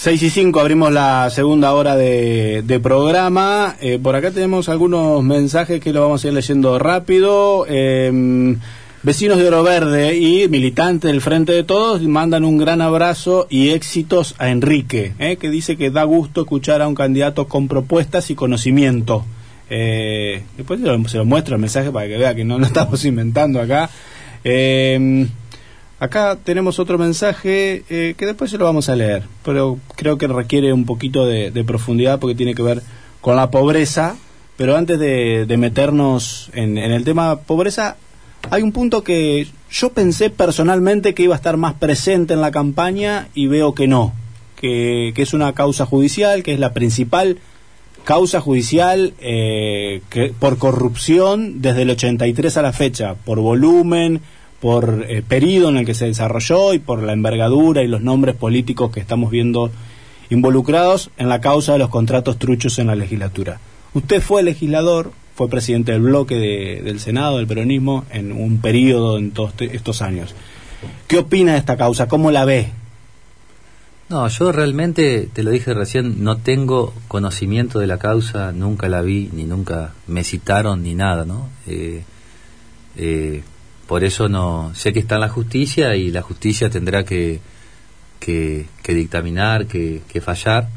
6 0.00 0.22
y 0.22 0.30
5 0.30 0.58
abrimos 0.58 0.90
la 0.90 1.28
segunda 1.28 1.74
hora 1.74 1.94
de, 1.94 2.80
programa. 2.82 3.76
Eh, 3.82 3.98
por 4.02 4.16
acá 4.16 4.30
tenemos 4.30 4.70
algunos 4.70 5.22
mensajes 5.22 5.78
que 5.78 5.92
lo 5.92 6.00
vamos 6.00 6.24
a 6.24 6.28
ir 6.28 6.32
leyendo 6.32 6.78
rápido. 6.78 7.66
Em, 7.68 8.56
vecinos 9.02 9.36
de 9.36 9.48
Oro 9.48 9.62
Verde 9.62 10.16
y 10.16 10.48
militantes 10.48 11.10
del 11.10 11.20
Frente 11.20 11.52
de 11.52 11.64
Todos 11.64 12.00
mandan 12.00 12.46
un 12.46 12.56
gran 12.56 12.80
abrazo 12.80 13.46
y 13.50 13.72
éxitos 13.72 14.34
a 14.38 14.48
Enrique, 14.48 15.12
eh, 15.18 15.36
que 15.36 15.50
dice 15.50 15.76
que 15.76 15.90
da 15.90 16.04
gusto 16.04 16.40
escuchar 16.40 16.80
a 16.80 16.88
un 16.88 16.94
candidato 16.94 17.46
con 17.46 17.68
propuestas 17.68 18.30
y 18.30 18.34
conocimiento. 18.34 19.26
Eh, 19.68 20.44
después 20.56 20.80
se 20.80 20.86
lo, 20.86 21.08
se 21.10 21.22
muestro 21.24 21.56
el 21.56 21.60
mensaje 21.60 21.90
para 21.90 22.08
que 22.08 22.16
vea 22.16 22.34
que 22.34 22.44
no 22.44 22.58
lo 22.58 22.64
estamos 22.72 23.04
inventando 23.04 23.60
acá. 23.60 23.90
Eh, 24.44 25.28
Acá 26.00 26.38
tenemos 26.42 26.78
otro 26.78 26.96
mensaje 26.96 27.84
eh, 27.90 28.14
que 28.16 28.24
después 28.24 28.50
se 28.50 28.56
lo 28.56 28.64
vamos 28.64 28.88
a 28.88 28.96
leer, 28.96 29.24
pero 29.44 29.78
creo 29.96 30.16
que 30.16 30.26
requiere 30.26 30.72
un 30.72 30.86
poquito 30.86 31.26
de, 31.26 31.52
profundidad 31.64 32.18
porque 32.18 32.34
tiene 32.34 32.54
que 32.54 32.62
ver 32.62 32.82
con 33.20 33.36
la 33.36 33.50
pobreza. 33.50 34.16
Pero 34.56 34.76
antes 34.76 34.98
de, 34.98 35.54
meternos 35.58 36.50
en, 36.54 36.78
el 36.78 37.04
tema 37.04 37.40
pobreza, 37.40 37.98
hay 38.50 38.62
un 38.62 38.72
punto 38.72 39.04
que 39.04 39.46
yo 39.70 39.92
pensé 39.92 40.30
personalmente 40.30 41.12
que 41.12 41.22
iba 41.22 41.34
a 41.34 41.36
estar 41.36 41.58
más 41.58 41.74
presente 41.74 42.32
en 42.32 42.40
la 42.40 42.50
campaña 42.50 43.28
y 43.34 43.46
veo 43.46 43.74
que 43.74 43.86
no, 43.86 44.14
que, 44.56 45.12
es 45.14 45.34
una 45.34 45.52
causa 45.52 45.84
judicial, 45.84 46.42
que 46.42 46.54
es 46.54 46.60
la 46.60 46.72
principal 46.72 47.38
causa 48.04 48.40
judicial 48.40 49.12
eh, 49.20 50.00
que, 50.08 50.32
por 50.38 50.56
corrupción 50.56 51.60
desde 51.60 51.82
el 51.82 51.90
83 51.90 52.56
a 52.56 52.62
la 52.62 52.72
fecha, 52.72 53.16
por 53.16 53.38
volumen, 53.40 54.22
por 54.60 55.06
el 55.08 55.18
eh, 55.18 55.22
periodo 55.26 55.70
en 55.70 55.78
el 55.78 55.86
que 55.86 55.94
se 55.94 56.06
desarrolló 56.06 56.74
y 56.74 56.78
por 56.78 57.02
la 57.02 57.12
envergadura 57.12 57.82
y 57.82 57.88
los 57.88 58.02
nombres 58.02 58.36
políticos 58.36 58.90
que 58.90 59.00
estamos 59.00 59.30
viendo 59.30 59.70
involucrados 60.28 61.10
en 61.16 61.28
la 61.28 61.40
causa 61.40 61.72
de 61.72 61.78
los 61.78 61.88
contratos 61.88 62.38
truchos 62.38 62.78
en 62.78 62.86
la 62.86 62.94
legislatura. 62.94 63.60
Usted 63.94 64.22
fue 64.22 64.42
legislador, 64.42 65.12
fue 65.34 65.48
presidente 65.48 65.92
del 65.92 66.02
bloque 66.02 66.36
del 66.36 67.00
Senado, 67.00 67.38
del 67.38 67.46
peronismo, 67.46 68.04
en 68.10 68.32
un 68.32 68.60
periodo 68.60 69.18
en 69.18 69.32
todos 69.32 69.54
estos 69.58 70.02
años. 70.02 70.34
¿Qué 71.08 71.18
opina 71.18 71.52
de 71.52 71.58
esta 71.58 71.76
causa? 71.76 72.06
¿Cómo 72.06 72.30
la 72.30 72.44
ve? 72.44 72.68
No, 74.08 74.26
yo 74.28 74.50
realmente, 74.50 75.28
te 75.32 75.42
lo 75.42 75.50
dije 75.50 75.72
recién, 75.72 76.24
no 76.24 76.36
tengo 76.36 76.92
conocimiento 77.06 77.78
de 77.78 77.86
la 77.86 77.98
causa, 77.98 78.50
nunca 78.52 78.88
la 78.88 79.02
vi, 79.02 79.30
ni 79.32 79.44
nunca 79.44 79.92
me 80.08 80.24
citaron, 80.24 80.82
ni 80.82 80.94
nada, 80.94 81.24
¿no? 81.24 81.48
Eh, 81.66 82.02
eh, 82.96 83.42
por 83.90 84.04
eso 84.04 84.28
no 84.28 84.70
sé 84.72 84.92
que 84.92 85.00
está 85.00 85.16
en 85.16 85.22
la 85.22 85.28
justicia 85.28 85.96
y 85.96 86.12
la 86.12 86.22
justicia 86.22 86.70
tendrá 86.70 87.04
que, 87.04 87.40
que, 88.20 88.68
dictaminar, 88.86 89.66
que, 89.66 90.20
fallar. 90.20 90.68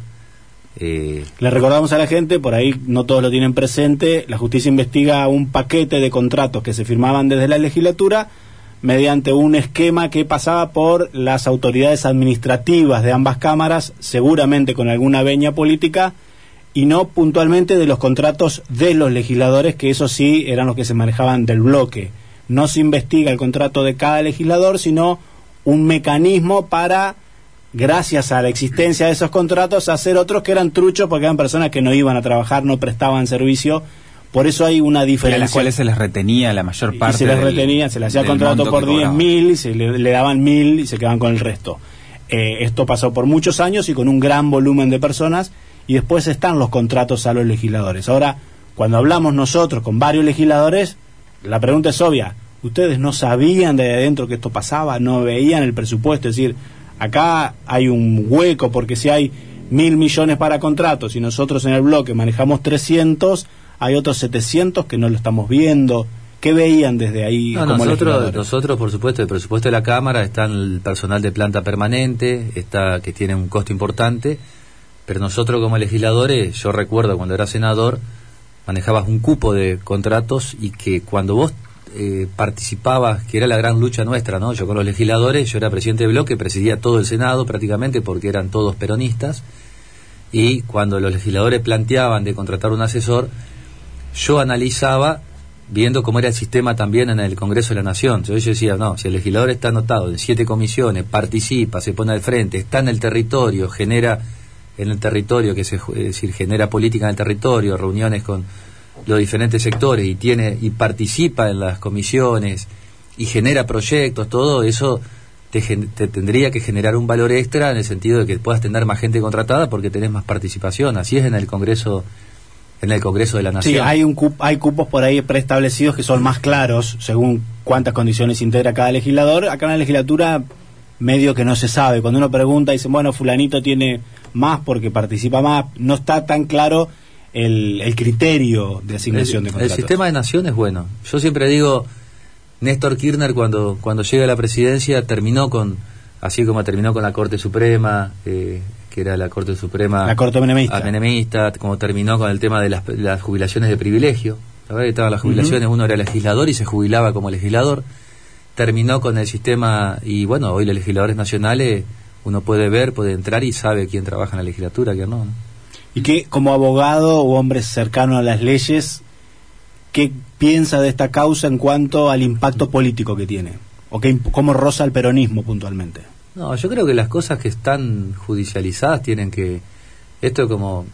Eh, 0.80 1.23
Le 1.38 1.50
recordamos 1.52 1.94
a 1.94 2.00
la 2.00 2.08
gente, 2.08 2.39
por 2.39 2.55
ahí 2.55 2.73
no 2.88 3.03
todos 3.03 3.22
lo 3.22 3.30
tienen 3.30 3.53
presente, 3.53 4.25
la 4.28 4.39
justicia 4.39 4.70
investiga 4.70 5.28
un 5.28 5.50
paquete 5.50 6.00
de 6.00 6.09
contratos 6.09 6.64
que 6.64 6.73
se 6.73 6.86
firmaban 6.86 7.30
desde 7.30 7.47
la 7.47 7.59
legislatura 7.59 8.30
mediante 8.81 9.31
un 9.31 9.53
esquema 9.53 10.09
que 10.09 10.25
pasaba 10.25 10.72
por 10.72 11.14
las 11.14 11.45
autoridades 11.45 12.08
administrativas 12.08 13.03
de 13.03 13.11
ambas 13.11 13.38
cámaras, 13.38 13.94
seguramente 14.00 14.73
con 14.73 14.89
alguna 14.89 15.22
veña 15.22 15.52
política, 15.52 16.16
y 16.73 16.88
no 16.88 17.09
puntualmente 17.09 17.77
de 17.77 17.86
los 17.86 18.00
contratos 18.00 18.64
de 18.70 18.95
los 18.95 19.11
legisladores, 19.11 19.75
que 19.75 19.92
eso 19.92 20.08
sí 20.08 20.45
eran 20.48 20.66
los 20.66 20.75
que 20.75 20.83
se 20.83 20.95
manejaban 20.95 21.45
del 21.45 21.61
bloque 21.61 22.09
no 22.47 22.67
se 22.67 22.80
investiga 22.80 23.31
el 23.31 23.38
contrato 23.38 23.83
de 23.83 23.95
cada 23.95 24.22
legislador, 24.22 24.80
sino 24.80 25.19
un 25.66 25.86
mecanismo 25.86 26.67
para, 26.67 27.16
gracias 27.73 28.31
a 28.31 28.41
la 28.41 28.49
existencia 28.49 29.08
de 29.08 29.13
esos 29.13 29.30
contratos, 29.30 29.89
hacer 29.89 30.17
otros 30.17 30.44
que 30.44 30.52
eran 30.52 30.71
truchos 30.71 31.08
porque 31.09 31.25
eran 31.25 31.38
personas 31.38 31.69
que 31.69 31.81
no 31.81 31.94
iban 31.94 32.17
a 32.17 32.21
trabajar, 32.21 32.64
no 32.64 32.77
prestaban 32.77 33.27
servicio. 33.27 33.83
Por 34.31 34.47
eso 34.47 34.66
hay 34.66 34.81
una 34.81 35.05
diferencia. 35.05 35.38
Y 35.38 35.41
a 35.41 35.45
las 35.45 35.52
cuales 35.52 35.75
se 35.75 35.83
les 35.83 35.97
retenía 35.97 36.53
la 36.53 36.64
mayor 36.64 36.98
parte. 36.98 37.15
Y 37.15 37.20
se 37.20 37.26
les 37.27 37.39
retenía, 37.39 37.89
se 37.89 37.99
les 37.99 38.08
hacía 38.08 38.26
contrato 38.26 38.70
por 38.70 38.86
10.000, 38.86 39.55
se 39.55 39.76
le, 39.76 40.11
daban 40.11 40.43
1.000 40.43 40.80
y 40.80 40.87
se 40.87 40.98
quedaban 40.98 41.20
con 41.20 41.32
el 41.33 41.39
resto. 41.39 41.77
Eh, 42.30 42.64
esto 42.64 42.87
pasó 42.87 43.14
por 43.14 43.27
muchos 43.27 43.59
años 43.59 43.89
y 43.89 43.93
con 43.93 44.08
un 44.08 44.20
gran 44.20 44.49
volumen 44.49 44.89
de 44.89 44.99
personas 44.99 45.52
y 45.86 45.93
después 45.93 46.27
están 46.27 46.58
los 46.58 46.70
contratos 46.70 47.27
a 47.27 47.33
los 47.33 47.45
legisladores. 47.45 48.09
Ahora, 48.09 48.37
cuando 48.73 48.98
hablamos 48.98 49.36
nosotros 49.36 49.83
con 49.83 49.99
varios 49.99 50.26
legisladores, 50.26 50.98
la 51.43 51.59
pregunta 51.59 51.89
es 51.89 52.02
obvia. 52.02 52.36
¿Ustedes 52.64 52.98
no 52.98 53.11
sabían 53.11 53.76
de 53.76 53.93
adentro 53.93 54.27
que 54.27 54.36
esto 54.36 54.49
pasaba? 54.49 54.99
¿No 54.99 55.23
veían 55.23 55.64
el 55.64 55.73
presupuesto? 55.73 56.30
Es 56.30 56.36
decir, 56.36 56.55
acá 56.98 57.55
hay 57.65 57.89
un 57.89 58.26
hueco 58.30 58.71
porque 58.71 58.95
si 58.95 59.09
hay 59.09 59.31
mil 59.70 59.98
millones 59.98 60.37
para 60.37 60.59
contratos 60.59 61.15
y 61.15 61.20
nosotros 61.20 61.65
en 61.65 61.73
el 61.73 61.82
bloque 61.82 62.14
manejamos 62.14 62.61
300, 62.61 63.48
hay 63.80 63.95
otros 63.95 64.17
700 64.17 64.86
que 64.86 64.98
no 64.98 65.09
lo 65.09 65.17
estamos 65.17 65.49
viendo. 65.49 66.08
¿Qué 66.39 66.53
veían 66.53 66.98
desde 66.98 67.23
ahí? 67.23 67.53
nosotros, 67.53 68.33
nosotros, 68.33 68.77
por 68.77 68.92
supuesto, 68.92 69.21
el 69.21 69.27
presupuesto 69.30 69.70
de 69.70 69.71
la 69.71 69.83
Cámara 69.83 70.23
está 70.23 70.45
el 70.45 70.82
personal 70.83 71.21
de 71.21 71.32
planta 71.32 71.61
permanente, 71.61 72.52
está 72.55 72.99
que 72.99 73.14
tiene 73.14 73.33
un 73.33 73.48
costo 73.48 73.71
importante, 73.71 74.39
pero 75.05 75.21
nosotros 75.21 75.61
como 75.61 75.77
legisladores, 75.77 76.55
yo 76.61 76.73
recuerdo 76.73 77.17
cuando 77.17 77.33
era 77.33 77.48
senador, 77.48 77.99
manejabas 78.66 79.08
un 79.08 79.20
cupo 79.20 79.54
de 79.54 79.80
contratos 79.84 80.56
y 80.60 80.72
que 80.72 81.02
cuando 81.02 81.36
vos 81.36 81.54
eh, 81.96 82.28
participabas, 82.36 83.24
que 83.24 83.38
era 83.38 83.48
la 83.48 83.58
gran 83.58 83.80
lucha 83.80 84.04
nuestra, 84.04 84.40
¿no? 84.40 84.54
Yo 84.54 84.66
con 84.66 84.76
los 84.76 84.86
legisladores, 84.86 85.52
yo 85.52 85.58
era 85.58 85.70
presidente 85.70 86.06
de 86.06 86.10
bloque, 86.10 86.38
presidía 86.38 86.80
todo 86.80 87.00
el 87.00 87.06
Senado 87.06 87.46
prácticamente 87.46 88.02
porque 88.02 88.30
eran 88.30 88.50
todos 88.50 88.76
peronistas 88.76 89.44
y 90.32 90.62
cuando 90.62 91.00
los 91.00 91.14
legisladores 91.14 91.62
planteaban 91.62 92.24
de 92.24 92.34
contratar 92.34 92.72
un 92.72 92.82
asesor, 92.82 93.30
yo 94.16 94.40
analizaba 94.40 95.22
viendo 95.70 96.04
cómo 96.04 96.20
era 96.20 96.30
el 96.30 96.34
sistema 96.34 96.76
también 96.76 97.10
en 97.10 97.20
el 97.20 97.36
Congreso 97.36 97.70
de 97.70 97.76
la 97.76 97.84
Nación. 97.84 98.24
Yo 98.24 98.34
decía, 98.34 98.76
no, 98.76 98.98
si 98.98 99.08
el 99.08 99.14
legislador 99.14 99.52
está 99.52 99.70
anotado 99.70 100.10
en 100.10 100.18
siete 100.18 100.45
comisiones, 100.45 101.04
participa, 101.04 101.82
se 101.82 101.94
pone 101.94 102.14
al 102.14 102.22
frente, 102.22 102.58
está 102.58 102.80
en 102.80 102.90
el 102.90 103.00
territorio, 103.00 103.70
genera 103.70 104.20
en 104.78 104.89
el 104.89 105.00
territorio, 105.00 105.56
que 105.56 105.64
se, 105.64 105.76
es 105.76 106.04
decir, 106.04 106.34
genera 106.34 106.70
política 106.70 107.06
en 107.06 107.11
el 107.11 107.16
territorio, 107.16 107.78
reuniones 107.78 108.23
con 108.23 108.44
los 109.06 109.20
diferentes 109.20 109.61
sectores 109.61 110.06
y 110.06 110.16
tiene 110.16 110.58
y 110.61 110.70
participa 110.70 111.50
en 111.50 111.60
las 111.60 111.80
comisiones 111.80 112.67
y 113.17 113.26
genera 113.26 113.66
proyectos, 113.66 114.30
todo 114.30 114.64
eso 114.64 115.02
te, 115.52 115.62
tendría 116.08 116.50
que 116.50 116.60
generar 116.60 116.95
un 116.95 117.06
valor 117.06 117.32
extra 117.32 117.70
en 117.70 117.78
el 117.78 117.83
sentido 117.83 118.20
de 118.20 118.26
que 118.26 118.39
puedas 118.39 118.62
tener 118.62 118.86
más 118.86 119.00
gente 119.00 119.22
contratada 119.22 119.70
porque 119.70 119.92
tenés 119.92 120.10
más 120.10 120.23
participación. 120.23 120.98
Así 120.98 121.17
es 121.17 121.26
en 121.26 121.36
el 121.36 121.45
Congreso 121.45 122.04
en 122.82 122.92
el 122.92 123.00
Congreso 123.00 123.38
de 123.38 123.44
la 123.44 123.52
Nación. 123.54 123.76
Sí, 123.76 123.80
hay, 123.80 124.04
un 124.04 124.17
hay 124.39 124.58
cupos 124.58 124.88
por 124.89 125.04
ahí 125.04 125.22
preestablecidos 125.22 125.95
que 125.95 126.04
son 126.04 126.22
más 126.22 126.39
claros 126.39 126.98
según 127.00 127.42
cuántas 127.64 127.94
condiciones 127.94 128.42
integra 128.42 128.74
cada 128.74 128.92
legislador. 128.92 129.48
Acá 129.48 129.68
en 129.68 129.74
la 129.74 129.78
legislatura 129.78 130.44
medio 131.00 131.33
que 131.33 131.45
no 131.45 131.56
se 131.56 131.68
sabe. 131.68 132.01
Cuando 132.01 132.18
uno 132.18 132.30
pregunta, 132.30 132.72
dice, 132.72 132.89
bueno, 132.89 133.13
fulanito 133.13 133.62
tiene 133.62 134.01
más 134.33 134.62
porque 134.66 134.92
participa 134.92 135.42
más, 135.42 135.66
no 135.77 135.95
está 135.95 136.25
tan 136.25 136.45
claro 136.45 136.89
el, 137.33 137.81
el 137.81 137.95
criterio 137.95 138.81
de 138.83 138.95
asignación 138.95 139.44
de 139.44 139.51
contratos. 139.51 139.71
El 139.71 139.77
sistema 139.77 140.06
de 140.06 140.12
nación 140.12 140.45
es 140.45 140.54
bueno. 140.54 140.86
Yo 141.10 141.19
siempre 141.19 141.48
digo, 141.48 141.86
Néstor 142.62 142.98
Kirchner 142.98 143.33
cuando, 143.33 143.77
cuando 143.81 144.04
llega 144.04 144.24
a 144.24 144.27
la 144.27 144.36
presidencia 144.36 145.06
terminó 145.06 145.50
con, 145.50 145.77
así 146.21 146.45
como 146.45 146.63
terminó 146.63 146.94
con 146.94 147.04
la 147.04 147.13
Corte 147.13 147.38
Suprema, 147.38 148.12
eh, 148.25 148.62
que 148.89 149.01
era 149.01 149.18
la 149.18 149.30
Corte 149.30 149.56
Suprema... 149.56 150.06
La 150.06 150.16
Corte 150.16 150.39
Menemista. 150.39 150.80
Menemista, 150.81 151.51
como 151.54 151.77
terminó 151.77 152.19
con 152.19 152.30
el 152.30 152.39
tema 152.39 152.62
de 152.62 152.69
las, 152.69 152.88
las 152.88 153.21
jubilaciones 153.21 153.69
de 153.69 153.77
privilegio. 153.77 154.38
La 154.69 154.75
verdad 154.75 154.86
que 154.86 154.89
estaban 154.89 155.12
las 155.12 155.21
jubilaciones, 155.21 155.68
uno 155.68 155.86
era 155.86 155.98
legislador 155.98 156.48
y 156.48 156.54
se 156.54 156.63
jubilaba 156.63 157.12
como 157.12 157.30
legislador. 157.30 157.83
Terminó 158.56 159.01
con 159.01 159.18
el 159.18 159.25
sistema, 159.25 159.98
y 160.04 160.25
bueno, 160.25 160.54
hoy 160.54 160.65
los 160.65 160.75
legisladores 160.75 161.15
nacionales 161.15 161.86
uno 162.25 162.42
puede 162.42 162.69
ver, 162.69 162.94
puede 162.94 163.13
entrar 163.13 163.44
y 163.44 163.54
sabe 163.54 163.88
quién 163.88 164.04
trabaja 164.04 164.34
en 164.34 164.38
la 164.38 164.44
legislatura, 164.44 164.94
quién 164.94 165.09
no. 165.09 165.25
Y 165.94 166.01
que 166.01 166.25
como 166.25 166.53
abogado 166.53 167.21
o 167.21 167.38
hombre 167.38 167.62
cercano 167.62 168.18
a 168.18 168.21
las 168.21 168.42
leyes, 168.42 169.01
¿qué 169.92 170.12
piensa 170.38 170.81
de 170.81 170.89
esta 170.89 171.12
causa 171.12 171.47
en 171.47 171.57
cuanto 171.57 172.09
al 172.09 172.21
impacto 172.24 172.69
político 172.69 173.15
que 173.15 173.27
tiene? 173.27 173.53
¿O 173.89 174.00
que, 174.00 174.18
cómo 174.31 174.53
roza 174.53 174.83
el 174.83 174.92
peronismo 174.92 175.44
puntualmente? 175.44 176.01
No, 176.36 176.56
yo 176.56 176.69
creo 176.69 176.86
que 176.86 176.95
las 176.95 177.09
cosas 177.09 177.38
que 177.38 177.47
están 177.47 178.13
judicializadas 178.15 179.03
tienen 179.03 179.30
que... 179.30 179.62
Esto 180.21 180.47
como... 180.47 180.86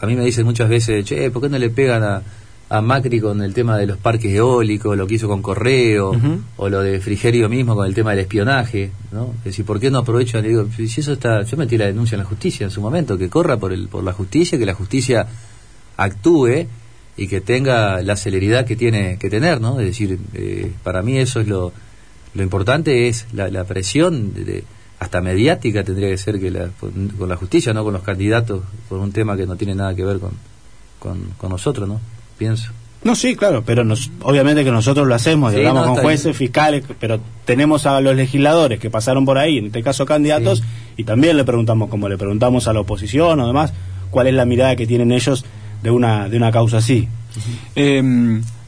A 0.00 0.06
mí 0.06 0.14
me 0.14 0.24
dicen 0.24 0.46
muchas 0.46 0.70
veces, 0.70 1.04
che, 1.04 1.30
¿por 1.30 1.42
qué 1.42 1.48
no 1.50 1.58
le 1.58 1.68
pegan 1.68 2.02
a, 2.02 2.22
a 2.72 2.80
Macri 2.80 3.20
con 3.20 3.42
el 3.42 3.52
tema 3.52 3.76
de 3.76 3.84
los 3.84 3.98
parques 3.98 4.32
eólicos, 4.32 4.96
lo 4.96 5.08
que 5.08 5.14
hizo 5.14 5.26
con 5.26 5.42
Correo, 5.42 6.12
o 6.56 6.68
lo 6.68 6.80
de 6.82 7.00
Frigerio 7.00 7.48
mismo 7.48 7.74
con 7.74 7.84
el 7.84 7.94
tema 7.94 8.10
del 8.10 8.20
espionaje, 8.20 8.92
¿no? 9.10 9.34
Es 9.38 9.44
decir, 9.46 9.64
¿por 9.64 9.80
qué 9.80 9.90
no 9.90 9.98
aprovechan? 9.98 10.44
Digo, 10.44 10.68
si 10.76 10.84
eso 10.84 11.12
está, 11.12 11.42
yo 11.42 11.56
metí 11.56 11.76
la 11.76 11.86
denuncia 11.86 12.14
en 12.14 12.20
la 12.20 12.26
justicia 12.26 12.64
en 12.64 12.70
su 12.70 12.80
momento, 12.80 13.18
que 13.18 13.28
corra 13.28 13.56
por 13.56 13.72
el, 13.72 13.88
por 13.88 14.04
la 14.04 14.12
justicia, 14.12 14.56
que 14.56 14.66
la 14.66 14.74
justicia 14.74 15.26
actúe 15.96 16.68
y 17.16 17.26
que 17.26 17.40
tenga 17.40 18.02
la 18.02 18.14
celeridad 18.14 18.64
que 18.64 18.76
tiene 18.76 19.18
que 19.18 19.28
tener, 19.28 19.60
¿no? 19.60 19.80
Es 19.80 19.86
decir, 19.86 20.20
eh, 20.34 20.70
para 20.84 21.02
mí 21.02 21.18
eso 21.18 21.40
es 21.40 21.48
lo, 21.48 21.72
lo 22.34 22.42
importante 22.44 23.08
es 23.08 23.26
la, 23.32 23.64
presión 23.64 24.32
de, 24.32 24.62
hasta 25.00 25.20
mediática 25.20 25.82
tendría 25.82 26.08
que 26.10 26.18
ser 26.18 26.38
que 26.38 26.52
la, 26.52 26.68
con, 26.78 27.08
con 27.08 27.28
la 27.28 27.34
justicia, 27.34 27.74
no 27.74 27.82
con 27.82 27.94
los 27.94 28.02
candidatos, 28.04 28.62
por 28.88 29.00
un 29.00 29.10
tema 29.10 29.36
que 29.36 29.44
no 29.44 29.56
tiene 29.56 29.74
nada 29.74 29.92
que 29.96 30.04
ver 30.04 30.20
con, 30.20 30.30
con, 31.00 31.32
con 31.36 31.50
nosotros, 31.50 31.88
¿no? 31.88 32.00
Pienso. 32.40 32.72
No, 33.04 33.14
sí, 33.14 33.36
claro, 33.36 33.62
pero 33.66 33.84
nos, 33.84 34.10
obviamente 34.22 34.64
que 34.64 34.70
nosotros 34.70 35.06
lo 35.06 35.14
hacemos, 35.14 35.52
y 35.52 35.56
Sí, 35.56 35.60
hablamos 35.60 35.86
no, 35.88 35.94
con 35.94 36.02
jueces, 36.04 36.34
fiscales, 36.34 36.82
pero 36.98 37.20
tenemos 37.44 37.84
a 37.84 38.00
los 38.00 38.16
legisladores 38.16 38.80
que 38.80 38.88
pasaron 38.88 39.26
por 39.26 39.36
ahí, 39.36 39.58
en 39.58 39.66
este 39.66 39.82
caso 39.82 40.06
candidatos, 40.06 40.60
Sí. 40.60 40.64
y 40.96 41.04
también 41.04 41.36
le 41.36 41.44
preguntamos, 41.44 41.90
como 41.90 42.08
le 42.08 42.16
preguntamos 42.16 42.66
a 42.66 42.72
la 42.72 42.80
oposición 42.80 43.38
o 43.40 43.46
demás, 43.46 43.74
cuál 44.10 44.26
es 44.26 44.34
la 44.34 44.46
mirada 44.46 44.74
que 44.74 44.86
tienen 44.86 45.12
ellos 45.12 45.44
de 45.82 45.90
una, 45.90 46.30
de 46.30 46.38
una 46.38 46.50
causa 46.50 46.78
así. 46.78 47.08
Eh, 47.76 48.02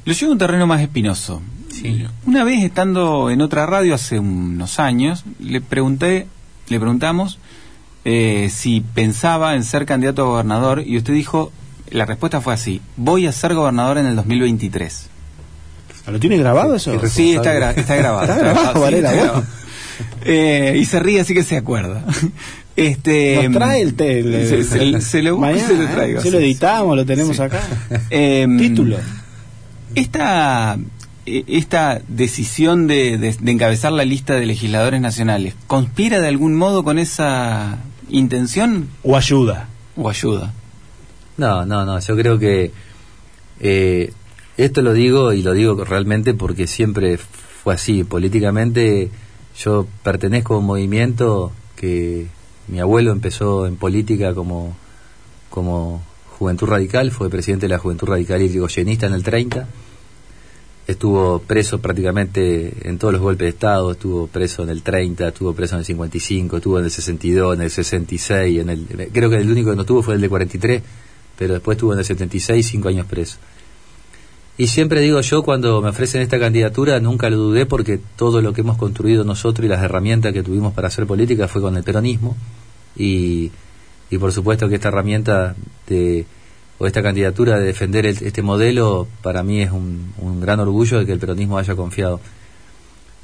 lo 0.04 0.12
llevo 0.12 0.30
a 0.30 0.32
un 0.32 0.38
terreno 0.38 0.66
más 0.66 0.82
espinoso. 0.82 1.40
Sí. 1.70 2.04
Una 2.26 2.44
vez 2.44 2.62
estando 2.62 3.30
en 3.30 3.40
otra 3.40 3.64
radio 3.64 3.94
hace 3.94 4.18
unos 4.18 4.78
años, 4.78 5.24
le 5.40 5.62
pregunté, 5.62 6.26
le 6.68 6.78
preguntamos 6.78 7.38
eh, 8.04 8.48
si 8.50 8.82
pensaba 8.82 9.54
en 9.56 9.64
ser 9.64 9.86
candidato 9.86 10.22
a 10.22 10.26
gobernador 10.26 10.82
y 10.86 10.96
usted 10.98 11.14
dijo, 11.14 11.52
la 11.92 12.04
respuesta 12.06 12.40
fue 12.40 12.54
así, 12.54 12.80
voy 12.96 13.26
a 13.26 13.32
ser 13.32 13.54
gobernador 13.54 13.98
en 13.98 14.06
el 14.06 14.16
2023. 14.16 15.06
¿Lo 16.08 16.18
tiene 16.18 16.36
grabado 16.36 16.74
eso? 16.74 16.98
Sí, 17.08 17.34
está, 17.34 17.54
gra- 17.54 17.76
está 17.76 17.94
grabado. 18.02 18.22
Está 18.24 18.38
grabado, 18.38 18.88
sí, 18.88 18.94
está 18.96 19.12
grabado. 19.12 19.44
Eh, 20.24 20.76
y 20.80 20.84
se 20.84 20.98
ríe 21.00 21.20
así 21.20 21.34
que 21.34 21.44
se 21.44 21.56
acuerda. 21.56 22.04
Este, 22.74 23.46
Nos 23.50 23.58
trae 23.58 23.82
el, 23.82 23.94
el- 24.00 24.48
se, 24.48 24.64
se- 24.64 25.00
se 25.02 25.22
lo 25.22 25.36
mañana, 25.36 25.66
se 25.68 25.74
lo 25.76 25.84
¿eh? 25.84 25.88
traigo. 25.92 26.22
Si 26.22 26.30
lo 26.30 26.38
editamos, 26.38 26.96
lo 26.96 27.04
tenemos 27.04 27.36
Sí. 27.36 27.42
acá. 27.42 27.60
Em, 28.10 28.56
Título. 28.58 28.96
Esta, 29.94 30.78
eh, 31.26 31.44
esta 31.48 32.00
decisión 32.08 32.86
de, 32.86 33.18
de- 33.18 33.36
de 33.38 33.52
encabezar 33.52 33.92
la 33.92 34.06
lista 34.06 34.34
de 34.36 34.46
legisladores 34.46 35.02
nacionales, 35.02 35.54
¿conspira 35.66 36.20
de 36.20 36.28
algún 36.28 36.54
modo 36.56 36.82
con 36.82 36.98
esa 36.98 37.76
intención 38.08 38.88
O 39.02 39.18
ayuda. 39.18 39.68
o 39.96 40.08
ayuda? 40.08 40.54
No, 41.42 41.66
no, 41.66 41.84
no, 41.84 41.98
yo 41.98 42.14
creo 42.14 42.38
que 42.38 42.70
eh, 43.58 44.12
esto 44.56 44.80
lo 44.80 44.92
digo 44.92 45.32
y 45.32 45.42
lo 45.42 45.54
digo 45.54 45.84
realmente 45.84 46.34
porque 46.34 46.68
siempre 46.68 47.18
fue 47.18 47.74
así. 47.74 48.04
Políticamente 48.04 49.10
yo 49.58 49.88
pertenezco 50.04 50.54
a 50.54 50.58
un 50.58 50.66
movimiento 50.66 51.50
que 51.74 52.28
mi 52.68 52.78
abuelo 52.78 53.10
empezó 53.10 53.66
en 53.66 53.74
política 53.74 54.34
como, 54.34 54.76
como 55.50 56.00
Juventud 56.38 56.68
Radical, 56.68 57.10
fue 57.10 57.28
presidente 57.28 57.66
de 57.66 57.70
la 57.70 57.78
Juventud 57.80 58.06
Radical 58.06 58.40
y 58.40 58.46
Rigoyenista 58.46 59.06
en 59.06 59.14
el 59.14 59.24
30. 59.24 59.66
Estuvo 60.86 61.40
preso 61.40 61.80
prácticamente 61.80 62.88
en 62.88 62.98
todos 62.98 63.14
los 63.14 63.20
golpes 63.20 63.46
de 63.46 63.48
Estado, 63.48 63.90
estuvo 63.90 64.28
preso 64.28 64.62
en 64.62 64.68
el 64.68 64.84
30, 64.84 65.26
estuvo 65.26 65.52
preso 65.54 65.74
en 65.74 65.80
el 65.80 65.86
55, 65.86 66.58
estuvo 66.58 66.78
en 66.78 66.84
el 66.84 66.90
62, 66.92 67.56
en 67.56 67.62
el 67.62 67.70
66, 67.70 68.60
en 68.60 68.70
el, 68.70 69.10
creo 69.12 69.28
que 69.28 69.38
el 69.38 69.50
único 69.50 69.70
que 69.70 69.76
no 69.76 69.82
estuvo 69.82 70.04
fue 70.04 70.14
el 70.14 70.20
de 70.20 70.28
43, 70.28 70.82
pero 71.38 71.54
después 71.54 71.76
estuvo 71.76 71.92
en 71.92 71.98
el 72.00 72.04
76, 72.04 72.66
cinco 72.66 72.88
años 72.88 73.06
preso. 73.06 73.38
Y 74.58 74.66
siempre 74.66 75.00
digo 75.00 75.20
yo, 75.22 75.42
cuando 75.42 75.80
me 75.80 75.88
ofrecen 75.88 76.20
esta 76.20 76.38
candidatura, 76.38 77.00
nunca 77.00 77.30
lo 77.30 77.38
dudé 77.38 77.64
porque 77.66 77.98
todo 78.16 78.42
lo 78.42 78.52
que 78.52 78.60
hemos 78.60 78.76
construido 78.76 79.24
nosotros 79.24 79.64
y 79.64 79.68
las 79.68 79.82
herramientas 79.82 80.32
que 80.32 80.42
tuvimos 80.42 80.74
para 80.74 80.88
hacer 80.88 81.06
política 81.06 81.48
fue 81.48 81.62
con 81.62 81.76
el 81.76 81.82
peronismo. 81.82 82.36
Y, 82.96 83.50
y 84.10 84.18
por 84.18 84.30
supuesto 84.32 84.68
que 84.68 84.74
esta 84.74 84.88
herramienta 84.88 85.56
de, 85.88 86.26
o 86.78 86.86
esta 86.86 87.02
candidatura 87.02 87.58
de 87.58 87.64
defender 87.64 88.04
el- 88.04 88.22
este 88.22 88.42
modelo, 88.42 89.08
para 89.22 89.42
mí 89.42 89.62
es 89.62 89.70
un, 89.72 90.12
un 90.18 90.40
gran 90.40 90.60
orgullo 90.60 90.98
de 90.98 91.06
que 91.06 91.12
el 91.12 91.18
peronismo 91.18 91.56
haya 91.56 91.74
confiado. 91.74 92.20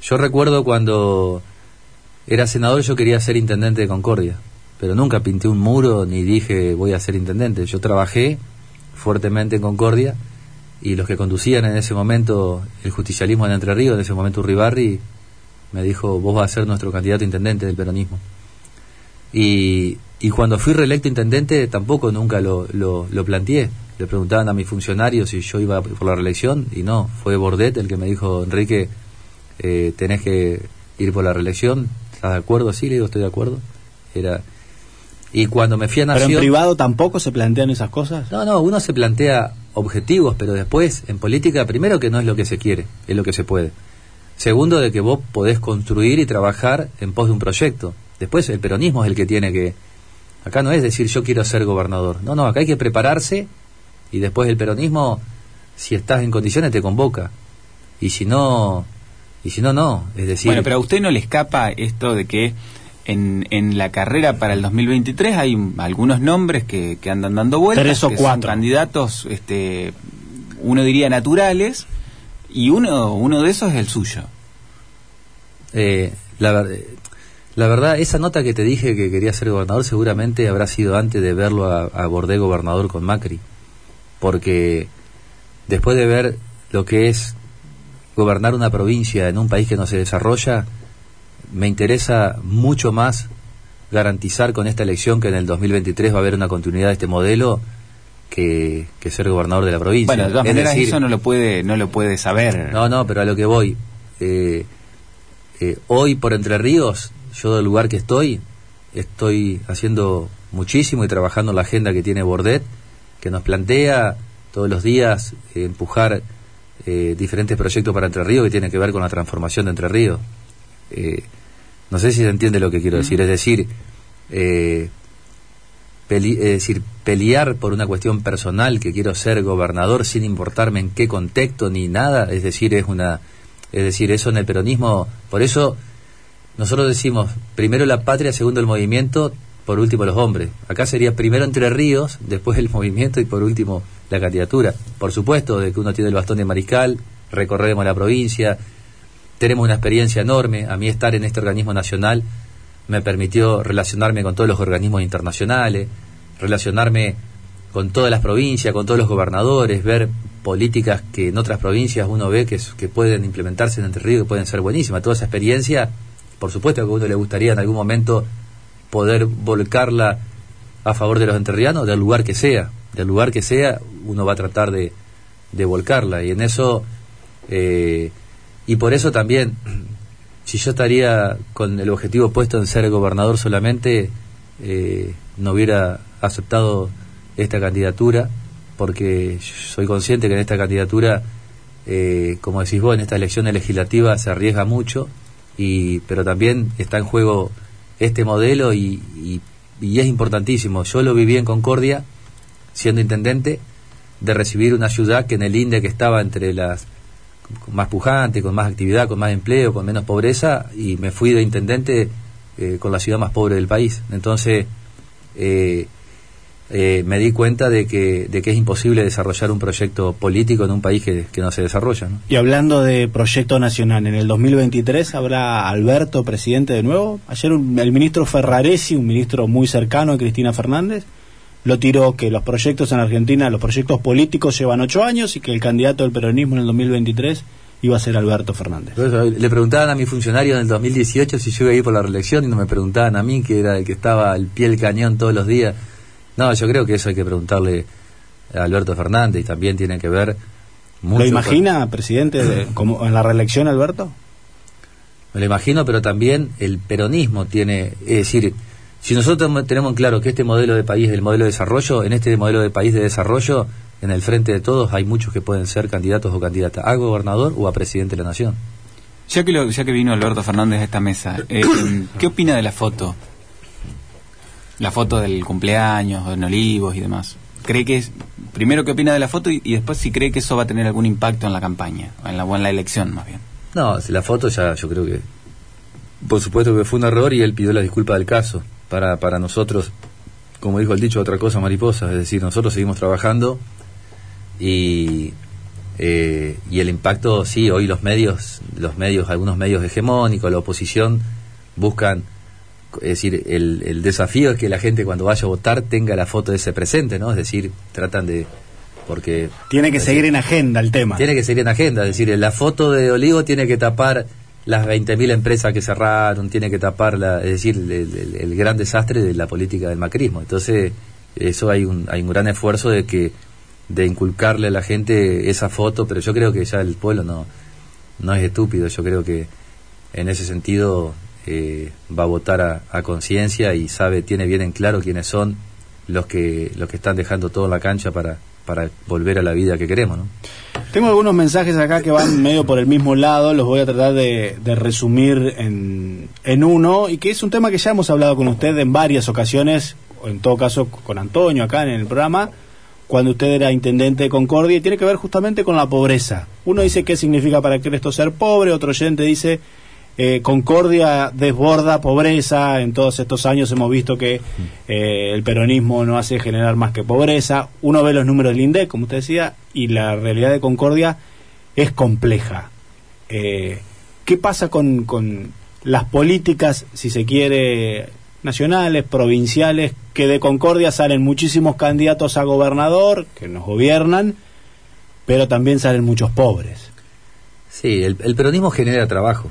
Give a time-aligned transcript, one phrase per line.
[0.01, 1.43] Yo recuerdo cuando
[2.25, 4.37] era senador, yo quería ser intendente de Concordia,
[4.79, 7.65] pero nunca pinté un muro ni dije voy a ser intendente.
[7.65, 8.37] Yo trabajé
[8.95, 10.15] fuertemente en Concordia
[10.81, 14.39] y los que conducían en ese momento el justicialismo en Entre Ríos, en ese momento
[14.39, 14.99] Uribarri,
[15.73, 18.17] me dijo, vos vas a ser nuestro candidato intendente del peronismo.
[19.33, 23.69] Y, y cuando fui reelecto intendente tampoco nunca lo, lo, lo planteé.
[23.99, 27.75] Le preguntaban a mis funcionarios si yo iba por la reelección y no, fue Bordet
[27.75, 28.87] el que me dijo, Enrique,
[29.59, 30.61] eh, tenés que
[30.97, 31.89] ir por la reelección.
[32.13, 32.71] ¿Estás de acuerdo?
[32.71, 33.59] Sí, le digo, estoy de acuerdo.
[34.15, 34.41] Era...
[35.31, 38.31] Y cuando me fui a Pero en privado tampoco se plantean esas cosas.
[38.31, 42.35] No, no, uno se plantea objetivos, pero después, en política, primero que no es lo
[42.35, 43.71] que se quiere, es lo que se puede.
[44.37, 47.93] Segundo, de que vos podés construir y trabajar en pos de un proyecto.
[48.19, 49.75] Después, el peronismo es el que tiene que...
[50.45, 52.23] Acá no es decir yo quiero ser gobernador.
[52.23, 53.47] No, no, acá hay que prepararse
[54.11, 55.19] y después el peronismo,
[55.75, 57.31] si estás en condiciones, te convoca.
[58.01, 58.85] Y si no,
[59.43, 60.05] y si no, no.
[60.15, 62.53] Es decir, Bueno, pero a usted no le escapa esto de que
[63.09, 67.83] en, en la carrera para el 2023 hay algunos nombres que, que andan dando vueltas,
[67.83, 68.49] Tres o que son cuatro.
[68.49, 69.93] candidatos, este,
[70.61, 71.87] uno diría naturales,
[72.49, 74.23] y uno, uno de esos es el suyo.
[75.73, 76.51] Eh, la
[77.67, 81.33] verdad, esa nota que te dije que quería ser gobernador seguramente habrá sido antes de
[81.33, 83.39] verlo a, a Bordé gobernador con Macri.
[84.19, 84.87] Porque
[85.67, 86.37] después de ver
[86.71, 87.35] lo que es
[88.15, 90.65] gobernar una provincia en un país que no se desarrolla,
[91.53, 93.27] me interesa mucho más
[93.91, 97.07] garantizar con esta elección que en el 2023 va a haber una continuidad de este
[97.07, 97.59] modelo
[98.29, 100.07] que, que ser gobernador de la provincia.
[100.15, 102.71] Bueno, de todas Es maneras decir, eso no lo puede, no lo puede saber.
[102.71, 103.75] no, no, pero a lo que voy.
[104.19, 104.65] eh,
[105.61, 108.39] eh, hoy por Entre Ríos, yo del lugar que estoy,
[108.93, 112.63] estoy haciendo muchísimo y trabajando en la agenda que tiene Bordet,
[113.19, 114.15] que nos plantea
[114.53, 116.21] todos los días eh, empujar
[116.85, 119.87] eh, diferentes proyectos para Entre Ríos que tienen que ver con la transformación de Entre
[119.89, 120.19] Ríos.
[121.91, 123.67] No sé si se entiende lo que quiero decir, es decir,
[124.29, 124.89] eh,
[126.07, 130.89] peli- es decir, pelear por una cuestión personal que quiero ser gobernador sin importarme en
[130.91, 133.21] qué contexto ni nada, es decir, es una
[133.71, 135.77] es decir, eso en el peronismo, por eso
[136.57, 139.31] nosotros decimos primero la patria, segundo el movimiento,
[139.63, 140.49] por último los hombres.
[140.67, 144.73] Acá sería primero Entre Ríos, después el movimiento y por último la candidatura.
[144.97, 146.97] Por supuesto, de que uno tiene el bastón de mariscal,
[147.31, 148.57] recorremos la provincia,
[149.39, 150.67] tenemos una experiencia enorme.
[150.67, 152.23] A mí estar en este organismo nacional
[152.87, 155.87] me permitió relacionarme con todos los organismos internacionales,
[156.39, 157.15] relacionarme
[157.71, 160.09] con todas las provincias, con todos los gobernadores, ver
[160.43, 164.45] políticas que en otras provincias uno ve que, pueden implementarse en Entre Ríos, que pueden
[164.45, 165.01] ser buenísimas.
[165.01, 165.89] Toda esa experiencia,
[166.39, 168.25] por supuesto que a uno le gustaría en algún momento
[168.89, 170.19] poder volcarla
[170.83, 174.33] a favor de los entrerrianos, del lugar que sea, del lugar que sea, uno va
[174.33, 174.91] a tratar de,
[175.51, 176.23] de volcarla.
[176.23, 176.83] Y en eso,
[177.49, 178.11] eh,
[178.69, 179.57] y por eso también,
[180.45, 184.11] si yo estaría con el objetivo puesto en ser gobernador solamente,
[184.61, 186.91] eh, no hubiera aceptado
[187.35, 188.29] esta candidatura,
[188.77, 191.23] porque soy consciente que en esta candidatura,
[191.87, 195.07] eh, como decís vos, en esta elección legislativa se arriesga mucho,
[195.57, 197.49] y, pero también está en juego
[197.99, 199.41] este modelo y, y,
[199.81, 200.83] y es importantísimo.
[200.83, 202.03] Yo lo viví en Concordia,
[202.73, 203.59] siendo intendente,
[204.21, 206.85] de recibir una ciudad que en el INDE que estaba entre las
[207.71, 211.41] más pujante, con más actividad, con más empleo, con menos pobreza, y me fui de
[211.41, 212.09] intendente
[212.57, 214.01] eh, con la ciudad más pobre del país.
[214.11, 214.65] Entonces,
[215.35, 215.87] eh,
[216.71, 220.71] eh, me di cuenta de que, de que es imposible desarrollar un proyecto político en
[220.71, 222.09] un país que, que no se desarrolla.
[222.27, 227.19] Y hablando de proyecto nacional, ¿en el 2023 habrá Alberto presidente de nuevo?
[227.27, 231.05] Ayer un, el ministro Ferraresi, un ministro muy cercano a Cristina Fernández,
[231.63, 235.51] lo tiró que los proyectos en Argentina, los proyectos políticos llevan ocho años y que
[235.51, 237.43] el candidato del peronismo en el 2023
[237.81, 238.97] iba a ser Alberto Fernández.
[238.97, 242.01] Le preguntaban a mi funcionario en el 2018 si yo iba a ir por la
[242.01, 244.79] reelección y no me preguntaban a mí, que era el que estaba al pie del
[244.79, 245.75] cañón todos los días.
[246.37, 247.85] No, yo creo que eso hay que preguntarle
[248.53, 250.35] a Alberto Fernández y también tiene que ver
[251.01, 251.23] mucho.
[251.23, 251.89] ¿Lo imagina, con...
[251.89, 254.11] presidente, de, como en la reelección, Alberto?
[255.33, 258.53] Me lo imagino, pero también el peronismo tiene, es decir,
[259.01, 262.13] si nosotros tenemos claro que este modelo de país es el modelo de desarrollo, en
[262.13, 263.67] este modelo de país de desarrollo,
[264.01, 267.53] en el frente de todos hay muchos que pueden ser candidatos o candidatas a gobernador
[267.57, 268.55] o a presidente de la nación.
[269.29, 271.61] Ya que, lo, ya que vino Alberto Fernández a esta mesa, eh,
[272.19, 273.15] ¿qué opina de la foto?
[274.79, 277.35] La foto del cumpleaños, en Olivos y demás.
[277.63, 278.11] ¿Cree que es,
[278.53, 280.67] primero qué opina de la foto y, y, después si cree que eso va a
[280.67, 283.39] tener algún impacto en la campaña, en la, o en la elección más bien?
[283.75, 285.19] No, la foto ya yo creo que,
[286.27, 289.39] por supuesto que fue un error y él pidió la disculpa del caso para, para
[289.39, 289.91] nosotros,
[290.59, 293.59] como dijo el dicho, otra cosa mariposa, es decir, nosotros seguimos trabajando
[294.59, 295.33] y,
[295.97, 301.21] eh, y el impacto, sí, hoy los medios, los medios, algunos medios hegemónicos, la oposición,
[301.75, 302.23] buscan,
[302.95, 306.25] es decir, el, el desafío es que la gente cuando vaya a votar tenga la
[306.25, 307.29] foto de ese presente, ¿no?
[307.29, 308.47] Es decir, tratan de
[309.07, 311.17] porque tiene que seguir en agenda el tema.
[311.17, 314.27] Tiene que seguir en agenda, es decir, la foto de Olivo tiene que tapar
[314.65, 319.33] las 20.000 empresas que cerraron, tiene que tapar, la, es decir, el, gran desastre de
[319.33, 320.41] la política del macrismo.
[320.41, 320.91] Entonces,
[321.35, 323.31] eso hay un, hay un gran esfuerzo de que
[323.87, 327.47] de inculcarle a la gente esa foto, pero yo creo que ya el pueblo no,
[328.19, 329.47] no es estúpido, yo creo que
[330.13, 331.13] en ese sentido
[331.47, 335.57] eh, va a votar a, a conciencia y sabe, tiene bien en claro quiénes son
[336.07, 338.37] los que, los que están dejando todo en la cancha para,
[338.69, 340.19] para volver a la vida que queremos.
[340.93, 344.13] Tengo algunos mensajes acá que van medio por el mismo lado, los voy a tratar
[344.13, 348.35] de, de resumir en, en, uno, y que es un tema que ya hemos hablado
[348.35, 352.51] con usted en varias ocasiones, o en todo caso con Antonio acá en el programa,
[353.07, 356.47] cuando usted era intendente de Concordia, y tiene que ver justamente con la pobreza.
[356.63, 359.59] Uno dice qué significa para esto ser pobre, otro oyente dice
[360.21, 364.41] eh, Concordia desborda pobreza, en todos estos años hemos visto que
[364.89, 368.89] eh, el peronismo no hace generar más que pobreza, uno ve los números del INDEC,
[368.89, 371.19] como usted decía, y la realidad de Concordia
[371.77, 372.69] es compleja.
[373.29, 373.79] Eh,
[374.25, 378.09] ¿Qué pasa con, con las políticas, si se quiere,
[378.43, 384.35] nacionales, provinciales, que de Concordia salen muchísimos candidatos a gobernador, que nos gobiernan,
[385.25, 386.91] pero también salen muchos pobres?
[387.69, 389.49] Sí, el, el peronismo genera trabajo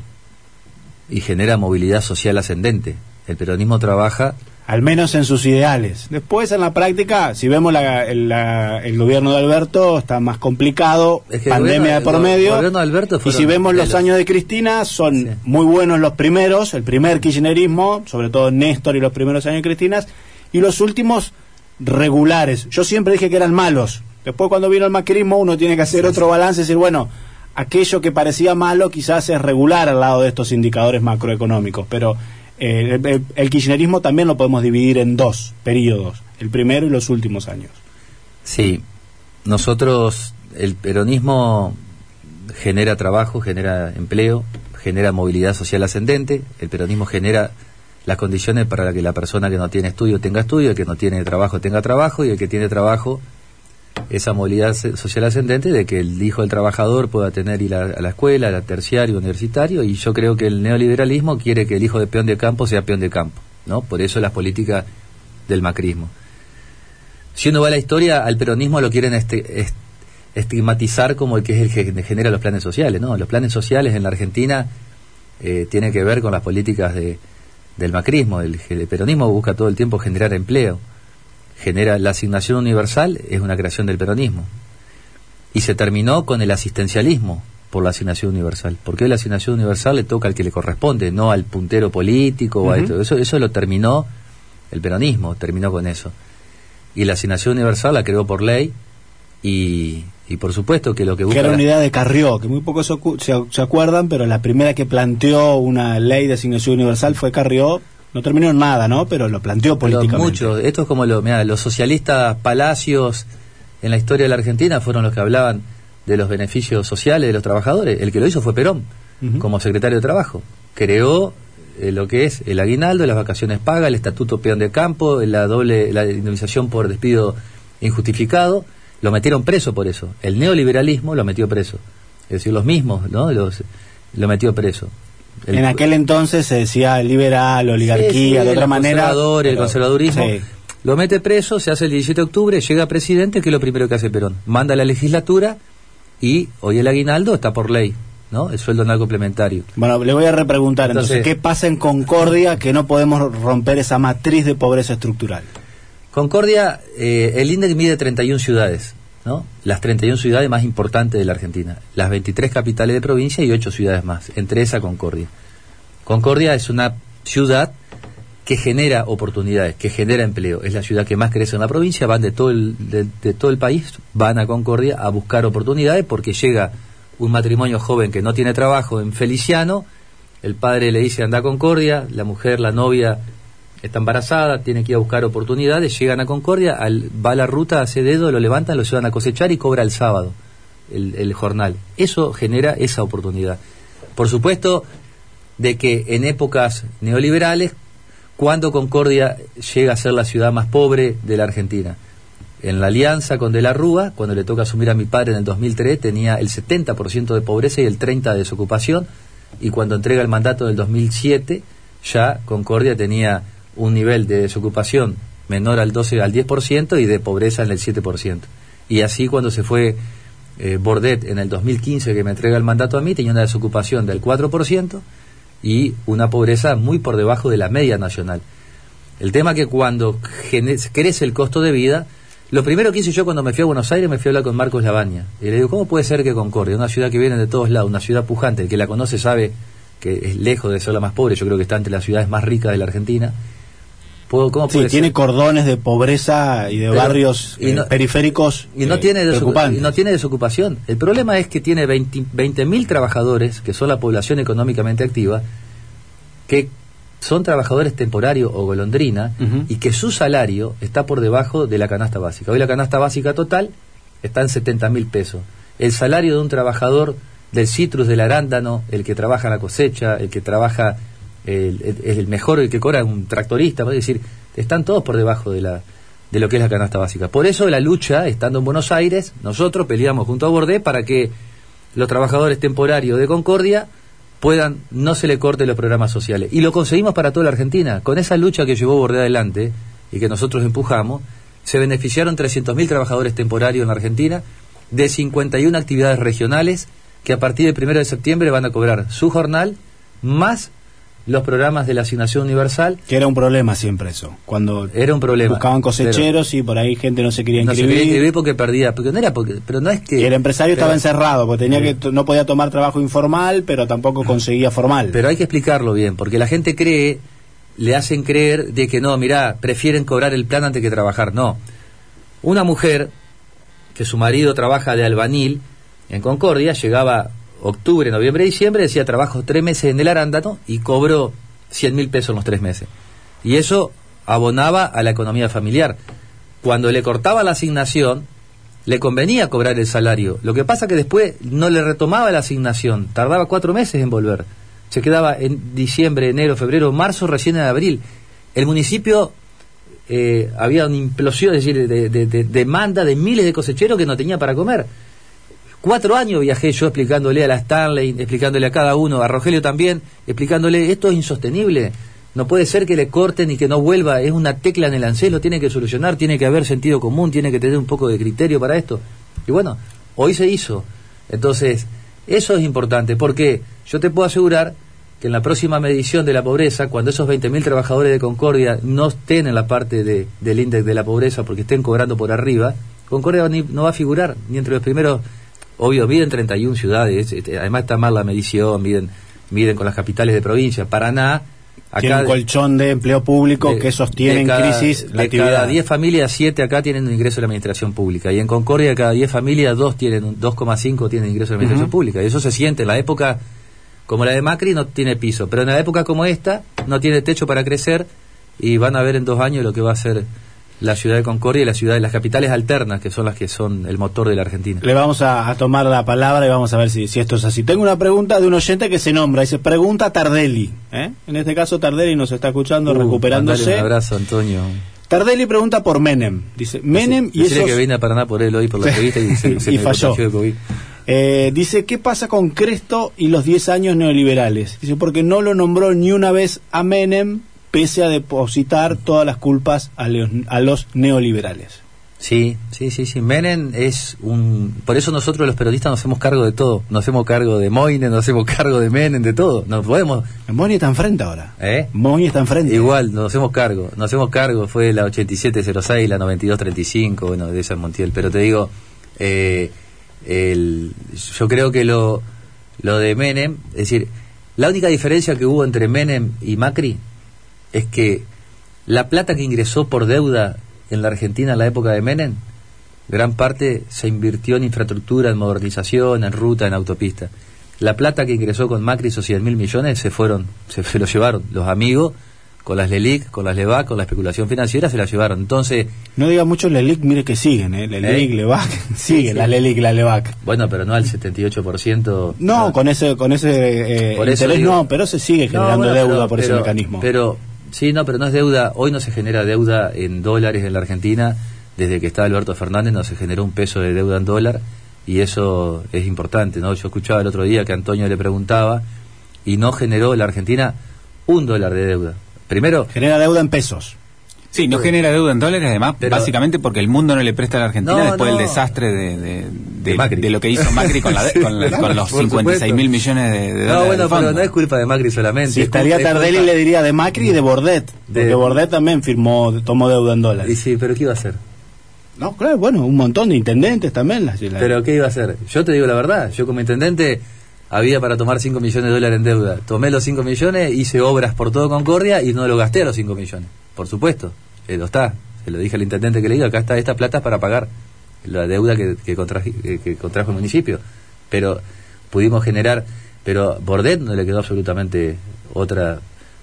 [1.08, 2.96] y genera movilidad social ascendente.
[3.26, 4.34] El peronismo trabaja
[4.68, 6.08] al menos en sus ideales.
[6.10, 10.36] Después, en la práctica, si vemos la, el, la, el, gobierno de Alberto, está más
[10.36, 12.56] complicado, es que pandemia gobierno, de por medio.
[12.56, 15.28] Gobierno de Alberto y si vemos los años de Cristina, son sí.
[15.44, 19.62] muy buenos los primeros, el primer kirchnerismo, sobre todo Néstor y los primeros años de
[19.62, 20.04] Cristina,
[20.52, 21.32] y los últimos
[21.80, 22.68] regulares.
[22.68, 24.02] Yo siempre dije que eran malos.
[24.22, 27.08] Después, cuando vino el macrismo, uno tiene que hacer sí, otro balance y decir, bueno,
[27.58, 32.16] aquello que parecía malo quizás es regular al lado de estos indicadores macroeconómicos, pero
[32.60, 37.10] eh, el, el, kirchnerismo también lo podemos dividir en dos periodos, el primero y los
[37.10, 37.72] últimos años.
[38.44, 38.80] Sí,
[39.44, 41.76] nosotros, el peronismo
[42.54, 44.44] genera trabajo, genera empleo,
[44.80, 47.50] genera movilidad social ascendente, el peronismo genera
[48.06, 50.94] las condiciones para que la persona que no tiene estudio tenga estudio, el que no
[50.94, 53.20] tiene trabajo tenga trabajo y el que tiene trabajo
[54.10, 58.10] esa movilidad social ascendente de que el hijo del trabajador pueda tener ir a, la
[58.10, 61.98] escuela, a la terciario, universitario, y yo creo que el neoliberalismo quiere que el hijo
[61.98, 63.82] de peón de campo sea peón de campo, ¿no?
[63.82, 64.84] Por eso las políticas
[65.48, 66.08] del macrismo.
[67.34, 69.74] Si uno va a la historia, al peronismo lo quieren este, est
[70.34, 73.16] estigmatizar como el que es el que genera los planes sociales, ¿no?
[73.16, 74.66] Los planes sociales en la Argentina
[75.40, 77.18] eh, tienen que ver con las políticas de,
[77.76, 80.78] del macrismo, el peronismo busca todo el tiempo generar empleo
[81.60, 84.44] genera la asignación universal es una creación del peronismo
[85.52, 88.76] y se terminó con el asistencialismo por la asignación universal.
[88.82, 92.62] Porque hoy la asignación universal le toca al que le corresponde, no al puntero político
[92.62, 93.00] o a esto.
[93.00, 94.06] Eso, eso lo terminó
[94.70, 96.12] el peronismo, terminó con eso.
[96.94, 98.72] Y la asignación universal la creó por ley
[99.42, 101.40] y, y por supuesto que lo que busca...
[101.40, 104.74] Que era una idea de Carrió, que muy pocos se, se acuerdan, pero la primera
[104.74, 107.80] que planteó una ley de asignación universal fue Carrió.
[108.18, 109.06] No terminó en nada, ¿no?
[109.06, 110.18] Pero lo planteó políticamente.
[110.18, 113.26] mucho, esto es como lo, mirá, los socialistas palacios
[113.80, 115.62] en la historia de la Argentina fueron los que hablaban
[116.04, 118.00] de los beneficios sociales de los trabajadores.
[118.00, 118.82] El que lo hizo fue Perón,
[119.38, 120.42] como secretario de Trabajo.
[120.74, 121.32] Creó
[121.78, 125.46] eh, lo que es el aguinaldo, las vacaciones pagas, el estatuto peón de campo, la
[125.46, 127.36] doble la indemnización por despido
[127.80, 128.64] injustificado.
[129.00, 130.08] Lo metieron preso por eso.
[130.22, 131.78] El neoliberalismo lo metió preso.
[132.24, 133.30] Es decir, los mismos, ¿no?
[133.30, 133.62] Los,
[134.14, 134.88] lo metió preso.
[135.46, 139.02] El- En aquel entonces se decía liberal, oligarquía, Sí, sí, de otra los manera.
[139.04, 140.24] conservadores, el pero- conservadurismo.
[140.26, 140.40] sí.
[140.84, 143.88] Lo mete preso, se hace el 17 de octubre, llega presidente, que es lo primero
[143.88, 144.36] que hace Perón.
[144.46, 145.56] Manda a la legislatura
[146.20, 147.94] y hoy el aguinaldo está por ley,
[148.30, 148.50] ¿no?
[148.50, 149.64] El sueldo anual complementario.
[149.74, 153.78] Bueno, le voy a repreguntar entonces, Entonces- ¿qué pasa en Concordia que no podemos romper
[153.78, 155.42] esa matriz de pobreza estructural?
[156.12, 158.94] Concordia, eh, el INDEC mide 31 ciudades,
[159.28, 159.44] ¿no?
[159.62, 161.76] Las 31 ciudades más importantes de la Argentina.
[161.94, 165.28] Las 23 capitales de provincia y 8 ciudades más, entre esa Concordia.
[166.02, 166.94] Concordia es una
[167.24, 167.72] ciudad
[168.46, 170.62] que genera oportunidades, que genera empleo.
[170.62, 173.34] Es la ciudad que más crece en la provincia, van de todo el, de, de
[173.34, 176.72] todo el país, van a Concordia a buscar oportunidades porque llega
[177.18, 179.84] un matrimonio joven que no tiene trabajo en Feliciano,
[180.42, 183.18] el padre le dice anda a Concordia, la mujer, la novia
[183.82, 187.46] está embarazada, tiene que ir a buscar oportunidades, llegan a Concordia, al- va a la
[187.46, 190.32] ruta, hace dedo, lo levantan, lo llevan a cosechar y cobra el sábado
[190.92, 191.76] el, el jornal.
[191.96, 193.58] Eso genera esa oportunidad.
[194.14, 194.84] Por supuesto,
[195.58, 197.72] de que en épocas neoliberales,
[198.36, 199.36] cuando Concordia
[199.74, 201.96] llega a ser la ciudad más pobre de la Argentina.
[202.62, 205.38] En la alianza con De la Rúa, cuando le toca asumir a mi padre en
[205.38, 209.06] el 2003, tenía el 70% de pobreza y el 30% de desocupación,
[209.60, 211.62] y cuando entrega el mandato del 2007,
[212.04, 213.42] ya Concordia tenía
[213.78, 215.16] un nivel de desocupación
[215.48, 218.40] menor al 12 al 10% y de pobreza en el 7%.
[218.88, 219.96] Y así cuando se fue
[220.58, 224.06] eh, Bordet en el 2015 que me entrega el mandato a mí, tenía una desocupación
[224.06, 225.00] del 4%
[225.62, 228.40] y una pobreza muy por debajo de la media nacional.
[229.20, 230.18] El tema que cuando
[230.92, 232.06] crece el costo de vida,
[232.50, 234.44] lo primero que hice yo cuando me fui a Buenos Aires me fui a hablar
[234.44, 235.26] con Marcos Labaña.
[235.40, 237.88] Y le digo, ¿cómo puede ser que Concordia, una ciudad que viene de todos lados,
[237.88, 239.52] una ciudad pujante, el que la conoce sabe
[240.00, 242.28] que es lejos de ser la más pobre, yo creo que está entre las ciudades
[242.28, 243.32] más ricas de la Argentina,
[244.28, 248.86] ¿puedo- ¿cómo Sí, tiene cordones de pobreza y de Pero- barrios y eh, periféricos y
[248.86, 250.78] no, eh, tiene y no tiene desocupación.
[250.86, 255.42] El problema es que tiene 20 mil trabajadores, que son la población económicamente activa,
[256.46, 256.68] que
[257.20, 259.32] son trabajadores temporarios o golondrina
[259.68, 262.52] y que su salario está por debajo de la canasta básica.
[262.52, 263.70] Hoy la canasta básica total
[264.22, 265.40] está en 70 mil pesos.
[265.78, 267.16] El salario de un trabajador
[267.52, 270.96] del citrus, del arándano, el que trabaja en la cosecha, el que trabaja,
[271.48, 274.20] el, el- mejor, el que cobra un tractorista, es decir,
[274.56, 275.82] están todos por debajo de la
[276.30, 277.28] de lo que es la canasta básica.
[277.28, 281.30] Por eso la lucha, estando en Buenos Aires, nosotros peleamos junto a Bordé para que
[281.94, 283.86] los trabajadores temporarios de Concordia
[284.40, 286.50] puedan, no se le corte los programas sociales.
[286.52, 288.00] Y lo conseguimos para toda la Argentina.
[288.02, 289.72] Con esa lucha que llevó Bordé adelante
[290.12, 291.22] y que nosotros empujamos,
[291.64, 294.42] se beneficiaron 300.000 trabajadores temporarios en la Argentina
[294.90, 296.88] de 51 actividades regionales
[297.24, 299.76] que a partir del 1 de septiembre van a cobrar su jornal
[300.20, 300.70] más
[301.28, 302.98] los programas de la asignación universal.
[303.06, 304.34] Que era un problema siempre eso.
[304.46, 305.50] Cuando Era un problema.
[305.50, 307.94] buscaban cosecheros y por ahí gente no se quería No se inscribir.
[307.96, 310.74] quería inscribir porque perdía, porque no era porque, pero no es que y el empresario
[310.74, 315.10] pero- estaba encerrado porque tenía que no podía tomar trabajo informal, pero tampoco conseguía formal.
[315.12, 317.18] Pero hay que explicarlo bien, porque la gente cree,
[317.76, 321.34] le hacen creer de que no, mirá, prefieren cobrar el plan antes que trabajar.
[321.34, 321.58] No.
[322.42, 323.10] Una mujer
[323.94, 325.60] que su marido trabaja de albanil
[326.08, 327.30] en Concordia, llegaba
[327.62, 331.32] octubre, noviembre, diciembre, decía trabajo tres meses en el arándano y cobró
[331.70, 332.88] 100 mil pesos en los tres meses.
[333.44, 333.92] Y eso
[334.26, 335.96] abonaba a la economía familiar.
[336.62, 338.26] Cuando le cortaba la asignación,
[338.84, 340.38] le convenía cobrar el salario.
[340.42, 344.44] Lo que pasa que después no le retomaba la asignación, tardaba cuatro meses en volver.
[344.90, 348.00] Se quedaba en diciembre, enero, febrero, marzo, recién en abril.
[348.54, 349.32] El municipio
[350.08, 354.06] eh, había una implosión, es decir, de, de- de demanda de miles de cosecheros que
[354.06, 354.86] no tenía para comer.
[355.80, 360.02] Cuatro años viajé yo explicándole a la Stanley, explicándole a cada uno, a Rogelio también,
[360.26, 361.92] explicándole esto es insostenible.
[362.34, 365.04] No puede ser que le corten y que no vuelva, es una tecla en el
[365.04, 368.08] ANSES, lo tiene que solucionar, tiene que haber sentido común, tiene que tener un poco
[368.08, 369.00] de criterio para esto.
[369.46, 369.78] Y bueno,
[370.16, 370.84] hoy se hizo.
[371.30, 371.86] Entonces,
[372.26, 374.74] eso es importante, porque yo te puedo asegurar
[375.20, 379.08] que en la próxima medición de la pobreza, cuando esos 20.000 trabajadores de Concordia no
[379.08, 382.74] estén en la parte de- del índice de la pobreza porque estén cobrando por arriba,
[383.08, 385.20] Concordia no va a figurar ni entre los primeros
[385.78, 389.08] obvio, miden 31 ciudades, este, además está mal la medición, miden,
[389.50, 390.84] miden con las capitales de provincia.
[390.84, 391.42] Paraná,
[392.00, 395.46] Tiene un colchón de empleo público de- que sostiene en crisis la de actividad.
[395.54, 398.30] cada 10 familias, 7 acá tienen un ingreso de la administración pública.
[398.30, 401.90] Y en Concordia, cada 10 familias, 2 tienen, un- 2,5 tienen ingreso de la administración
[401.90, 402.22] pública.
[402.22, 402.82] Y eso se siente.
[402.82, 403.38] En la época
[404.04, 405.48] como la de Macri no tiene piso.
[405.48, 408.06] Pero en la época como esta, no tiene techo para crecer.
[408.58, 410.24] Y van a ver en dos años lo que va a ser
[410.80, 413.48] la ciudad de Concordia y la ciudad de las capitales alternas, que son las que
[413.48, 414.80] son el motor de la Argentina.
[414.82, 417.44] Le vamos a, a tomar la palabra y vamos a ver si, si esto es
[417.44, 417.62] así.
[417.64, 420.70] Tengo una pregunta de un oyente que se nombra, dice, pregunta Tardelli.
[420.92, 421.10] ¿eh?
[421.26, 423.74] En este caso Tardelli nos está escuchando, Uh, recuperándose.
[423.74, 424.60] Un abrazo, Antonio.
[425.08, 426.42] Tardelli pregunta por Menem.
[426.56, 427.64] Dice, Menem y esos...
[427.64, 430.14] que vine a Paraná por él hoy por la entrevista y, se, se Y falló.
[431.10, 434.78] Eh, dice, ¿qué pasa con Cresto y los 10 años neoliberales?
[434.80, 437.40] Dice, porque no lo nombró ni una vez a Menem,
[437.78, 441.82] pese a depositar todas las culpas a los, a los neoliberales.
[442.18, 443.20] Sí, sí, sí, sí.
[443.20, 444.74] Menem es un...
[444.84, 446.82] Por eso nosotros los periodistas nos hacemos cargo de todo.
[446.90, 449.64] Nos hacemos cargo de Moine, nos hacemos cargo de Menem, de todo.
[449.68, 450.24] No podemos...
[450.48, 451.54] Moni está enfrente ahora.
[451.60, 451.86] ¿Eh?
[451.92, 452.74] Moni está enfrente.
[452.74, 453.90] Igual, nos hacemos cargo.
[453.96, 454.66] Nos hacemos cargo.
[454.66, 458.10] Fue la 8706, la 9235, bueno, de esa Montiel.
[458.12, 458.70] Pero te digo,
[459.20, 459.70] eh,
[460.26, 460.94] el,
[461.38, 462.24] yo creo que lo,
[462.82, 464.08] lo de Menem, es decir,
[464.56, 466.98] la única diferencia que hubo entre Menem y Macri
[467.72, 468.22] es que
[468.86, 470.56] la plata que ingresó por deuda
[470.90, 472.34] en la Argentina en la época de Menem,
[473.08, 477.28] gran parte se invirtió en infraestructura, en modernización, en ruta, en autopista.
[477.80, 481.12] La plata que ingresó con Macri, esos 100 mil millones, se fueron, se, se los
[481.12, 481.42] llevaron.
[481.52, 482.12] Los amigos,
[482.64, 485.38] con las LELIC, con las LEVAC, con la especulación financiera, se las llevaron.
[485.38, 487.86] Entonces, No diga mucho Lelic, mire que siguen, ¿eh?
[487.86, 488.34] Lelic, ¿Eh?
[488.34, 489.38] Levac, siguen sí.
[489.38, 490.36] la Lelic, la Levac.
[490.44, 492.34] bueno, pero no al 78%.
[492.40, 495.78] No, con ese, con ese eh, Por interés digo- no, pero se sigue No, generando
[495.78, 497.00] bueno, deuda pero- por ese mecanismo.
[497.00, 497.38] Pero,
[497.70, 498.72] sí, no, pero no es deuda.
[498.74, 501.36] Hoy no se genera deuda en dólares en la Argentina.
[501.76, 504.60] Desde que está Alberto Fernández no se generó un peso de deuda en dólar
[505.06, 506.74] y eso es importante, ¿no?
[506.74, 508.82] Yo escuchaba el otro día que Antonio le preguntaba
[509.44, 510.74] y no generó la Argentina
[511.26, 512.14] un dólar de deuda.
[512.48, 513.97] Primero, Genera deuda en pesos.
[514.58, 517.56] Sí, no genera deuda en dólares, además, Pero- básicamente porque el mundo no le presta
[517.56, 518.36] a la Argentina No, después no.
[518.36, 519.46] del desastre de, de, de-
[519.82, 520.20] De Macri.
[520.20, 522.88] de lo que hizo Macri con, la de- con, la- con los por 56 mil
[522.88, 525.52] millones de, de no, dólares bueno, pero no es culpa de Macri solamente.
[525.52, 528.70] Si es estaría Tardelli culpa- le diría de Macri y de Bordet, De- porque Bordet
[528.70, 530.58] también firmó, tomó deuda en Y dólares.
[530.58, 531.34] sí, pero ¿qué iba a hacer?
[532.18, 534.26] No, claro, bueno, un montón de intendentes también.
[534.26, 535.36] las- las- Pero ¿qué iba a hacer?
[535.48, 537.20] Yo te digo la verdad, yo como intendente
[537.70, 539.56] había para tomar 5 millones de dólares en deuda.
[539.64, 542.96] Tomé los 5 millones, hice obras por todo Concordia y no lo gasté a los
[542.96, 543.48] 5 millones.
[543.76, 544.32] Por supuesto,
[544.68, 545.14] eh, lo está.
[545.44, 547.68] Se lo dije al intendente que le diga, acá está esta plata para pagar
[548.24, 550.78] la deuda que, que, contraji- eh, que contrajo el municipio.
[551.30, 551.60] Pero
[552.10, 552.84] pudimos generar,
[553.24, 555.16] pero Bordet no le quedó absolutamente
[555.54, 556.00] otra...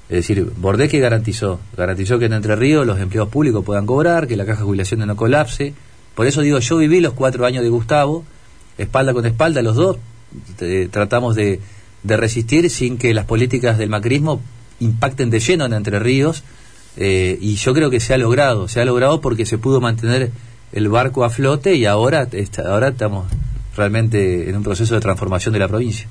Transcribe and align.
Es 0.08 0.18
decir, 0.18 0.52
Bordet 0.58 0.92
que 0.92 1.00
garantizó, 1.00 1.60
garantizó 1.76 2.20
que 2.20 2.26
en 2.26 2.34
Entre 2.34 2.56
Ríos 2.56 2.86
los 2.86 3.00
empleados 3.00 3.30
públicos 3.30 3.66
puedan 3.66 3.88
cobrar, 3.88 4.28
que 4.28 4.38
la 4.38 4.46
caja 4.46 4.60
de 4.60 4.66
jubilaciones 4.66 5.08
no 5.08 5.16
colapse. 5.16 5.74
Por 6.14 6.28
eso 6.28 6.42
digo, 6.42 6.60
yo 6.60 6.78
viví 6.78 7.02
los 7.02 7.14
cuatro 7.14 7.46
años 7.46 7.64
de 7.64 7.70
Gustavo, 7.70 8.24
espalda 8.78 9.14
con 9.14 9.26
espalda, 9.26 9.64
los 9.64 9.76
dos 9.76 9.98
eh, 10.60 10.90
tratamos 10.92 11.36
de, 11.36 11.60
de 12.04 12.18
resistir 12.18 12.70
sin 12.70 13.00
que 13.00 13.16
las 13.16 13.26
políticas 13.26 13.80
del 13.80 13.90
macrismo 13.90 14.42
impacten 14.80 15.32
de 15.32 15.40
lleno 15.40 15.66
en 15.66 15.74
Entre 15.74 15.98
Ríos 15.98 16.44
eh, 16.98 17.38
y 17.42 17.56
yo 17.56 17.74
creo 17.74 17.90
que 17.90 18.00
se 18.00 18.14
ha 18.14 18.18
logrado, 18.18 18.68
se 18.68 18.82
ha 18.82 18.86
logrado 18.86 19.22
porque 19.22 19.46
se 19.46 19.58
pudo 19.58 19.82
mantener 19.82 20.32
el 20.72 20.88
barco 20.90 21.24
a 21.24 21.30
flote 21.30 21.76
y 21.76 21.86
ahora, 21.86 22.28
está- 22.32 22.72
ahora 22.74 22.90
estamos 22.90 23.26
realmente 23.76 24.50
en 24.50 24.56
un 24.56 24.64
proceso 24.64 24.96
de 24.96 25.02
transformación 25.02 25.54
de 25.54 25.60
la 25.60 25.68
provincia. 25.68 26.08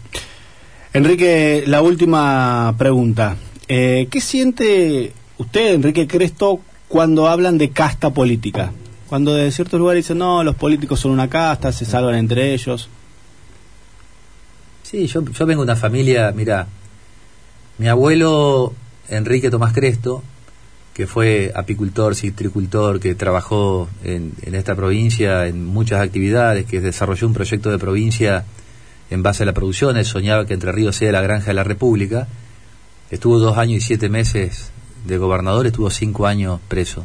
Enrique, 0.92 1.64
la 1.66 1.82
última 1.82 2.74
pregunta. 2.78 3.36
Eh, 3.66 4.06
¿Qué 4.10 4.20
siente 4.20 5.12
usted, 5.38 5.74
Enrique 5.74 6.06
Cresto, 6.06 6.60
cuando 6.88 7.26
hablan 7.28 7.58
de 7.58 7.70
casta 7.70 8.10
política? 8.10 8.72
Cuando 9.08 9.34
de 9.34 9.50
ciertos 9.50 9.78
lugares 9.80 10.04
dicen, 10.04 10.18
no, 10.18 10.44
los 10.44 10.54
políticos 10.54 11.00
son 11.00 11.10
una 11.12 11.28
casta, 11.28 11.72
se 11.72 11.84
salvan 11.84 12.14
entre 12.14 12.52
ellos. 12.54 12.88
Sí, 14.82 15.06
yo, 15.06 15.22
yo 15.24 15.46
vengo 15.46 15.62
de 15.62 15.72
una 15.72 15.76
familia, 15.76 16.32
mira, 16.34 16.66
mi 17.78 17.88
abuelo 17.88 18.72
Enrique 19.08 19.50
Tomás 19.50 19.72
Cresto, 19.72 20.22
que 20.94 21.08
fue 21.08 21.52
apicultor, 21.54 22.14
citricultor, 22.14 23.00
que 23.00 23.16
trabajó 23.16 23.88
en, 24.04 24.32
en 24.42 24.54
esta 24.54 24.76
provincia 24.76 25.46
en 25.46 25.64
muchas 25.64 26.00
actividades, 26.00 26.66
que 26.66 26.80
desarrolló 26.80 27.26
un 27.26 27.34
proyecto 27.34 27.70
de 27.70 27.78
provincia 27.78 28.44
en 29.10 29.22
base 29.22 29.42
a 29.42 29.46
la 29.46 29.52
producción, 29.52 29.96
él 29.96 30.04
soñaba 30.04 30.46
que 30.46 30.54
Entre 30.54 30.72
Ríos 30.72 30.96
sea 30.96 31.12
la 31.12 31.20
granja 31.20 31.48
de 31.48 31.54
la 31.54 31.64
República, 31.64 32.28
estuvo 33.10 33.38
dos 33.38 33.58
años 33.58 33.78
y 33.78 33.80
siete 33.80 34.08
meses 34.08 34.70
de 35.04 35.18
gobernador, 35.18 35.66
estuvo 35.66 35.90
cinco 35.90 36.26
años 36.26 36.60
preso. 36.68 37.04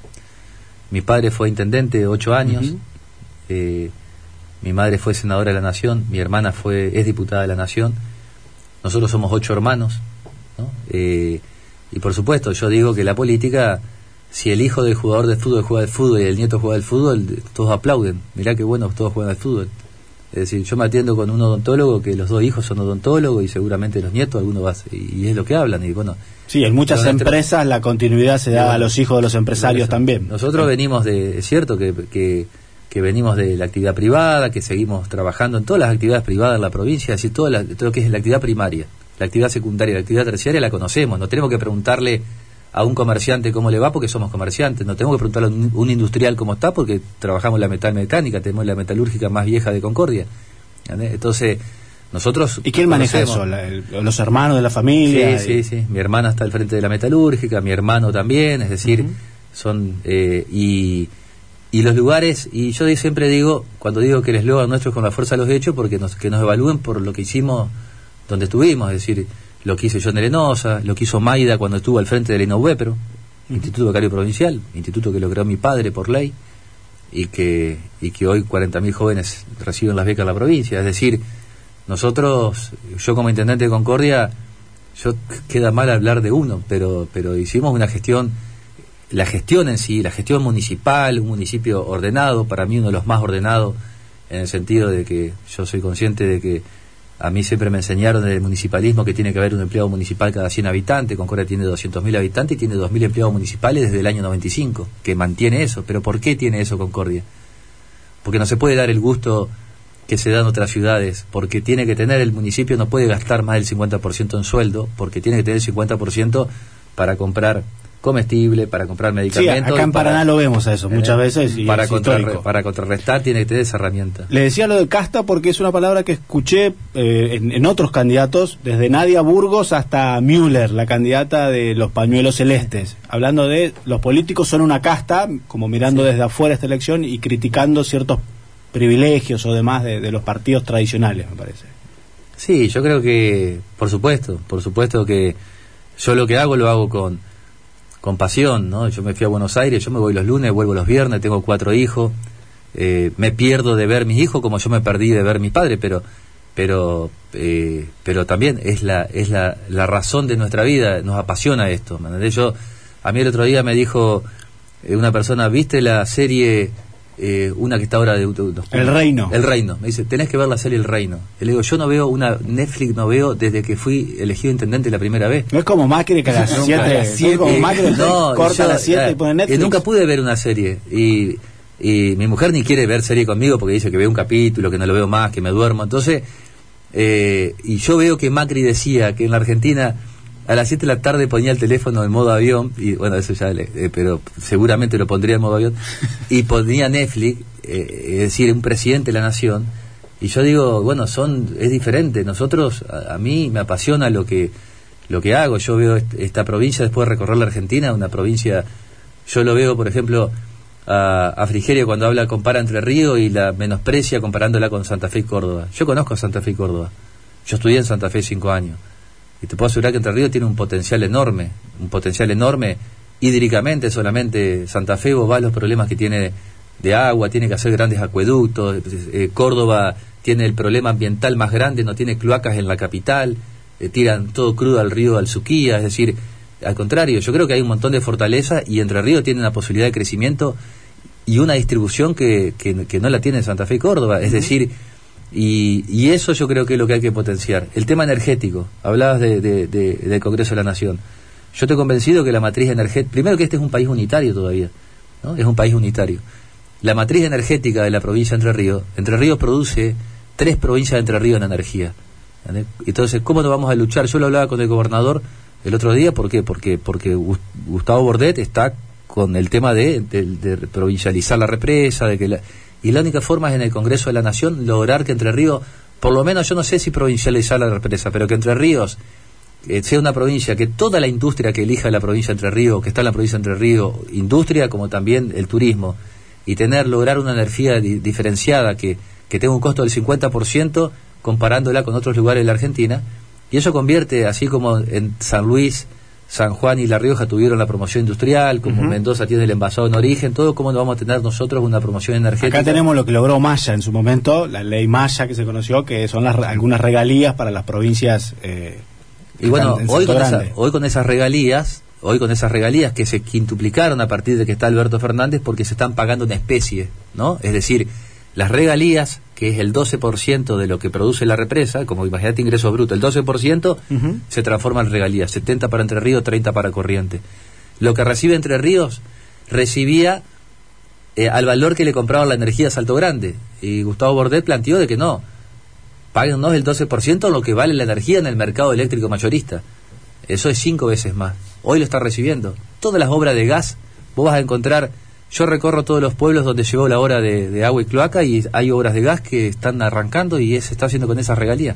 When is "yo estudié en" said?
217.46-217.86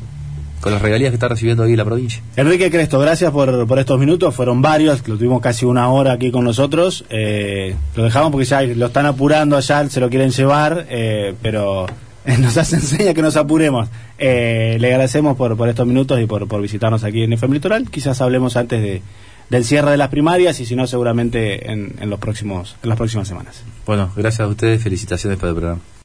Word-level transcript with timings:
con 0.59 0.71
las 0.71 0.81
regalías 0.81 1.11
que 1.11 1.15
está 1.15 1.27
recibiendo 1.27 1.63
ahí 1.63 1.75
la 1.75 1.83
provincia. 1.83 2.23
Enrique 2.37 2.71
Cresto, 2.71 2.97
gracias 2.97 3.31
por, 3.31 3.67
por 3.67 3.79
estos 3.79 3.99
minutos, 3.99 4.33
fueron 4.33 4.61
varios, 4.61 5.05
lo 5.07 5.17
tuvimos 5.17 5.41
casi 5.41 5.65
una 5.65 5.89
hora 5.89 6.13
aquí 6.13 6.31
con 6.31 6.45
nosotros, 6.45 7.03
eh, 7.09 7.75
lo 7.95 8.03
dejamos 8.03 8.31
porque 8.31 8.45
ya 8.45 8.61
lo 8.61 8.85
están 8.85 9.05
apurando 9.05 9.57
allá, 9.57 9.89
se 9.89 9.99
lo 9.99 10.09
quieren 10.09 10.31
llevar, 10.31 10.87
eh, 10.89 11.35
pero 11.41 11.85
nos 12.39 12.57
hace 12.57 12.77
enseña 12.77 13.13
que 13.13 13.21
nos 13.21 13.35
apuremos. 13.35 13.89
Eh, 14.17 14.77
le 14.79 14.87
agradecemos 14.87 15.35
por, 15.35 15.57
por 15.57 15.67
estos 15.67 15.85
minutos 15.85 16.19
y 16.21 16.25
por, 16.25 16.47
por 16.47 16.61
visitarnos 16.61 17.03
aquí 17.03 17.23
en 17.23 17.33
FM 17.33 17.55
Litoral, 17.55 17.89
quizás 17.89 18.21
hablemos 18.21 18.55
antes 18.55 18.81
de, 18.81 19.01
del 19.49 19.65
cierre 19.65 19.91
de 19.91 19.97
las 19.97 20.09
primarias 20.09 20.59
y 20.59 20.65
si 20.65 20.75
no 20.75 20.87
seguramente 20.87 21.71
en, 21.71 21.95
en 21.99 22.09
los 22.09 22.19
próximos 22.19 22.75
en 22.83 22.89
las 22.89 22.97
próximas 22.97 23.27
semanas. 23.27 23.63
Bueno, 23.85 24.11
gracias 24.15 24.41
a 24.41 24.47
ustedes, 24.47 24.81
felicitaciones 24.81 25.39
por 25.39 25.49
el 25.49 25.55
programa. 25.55 25.81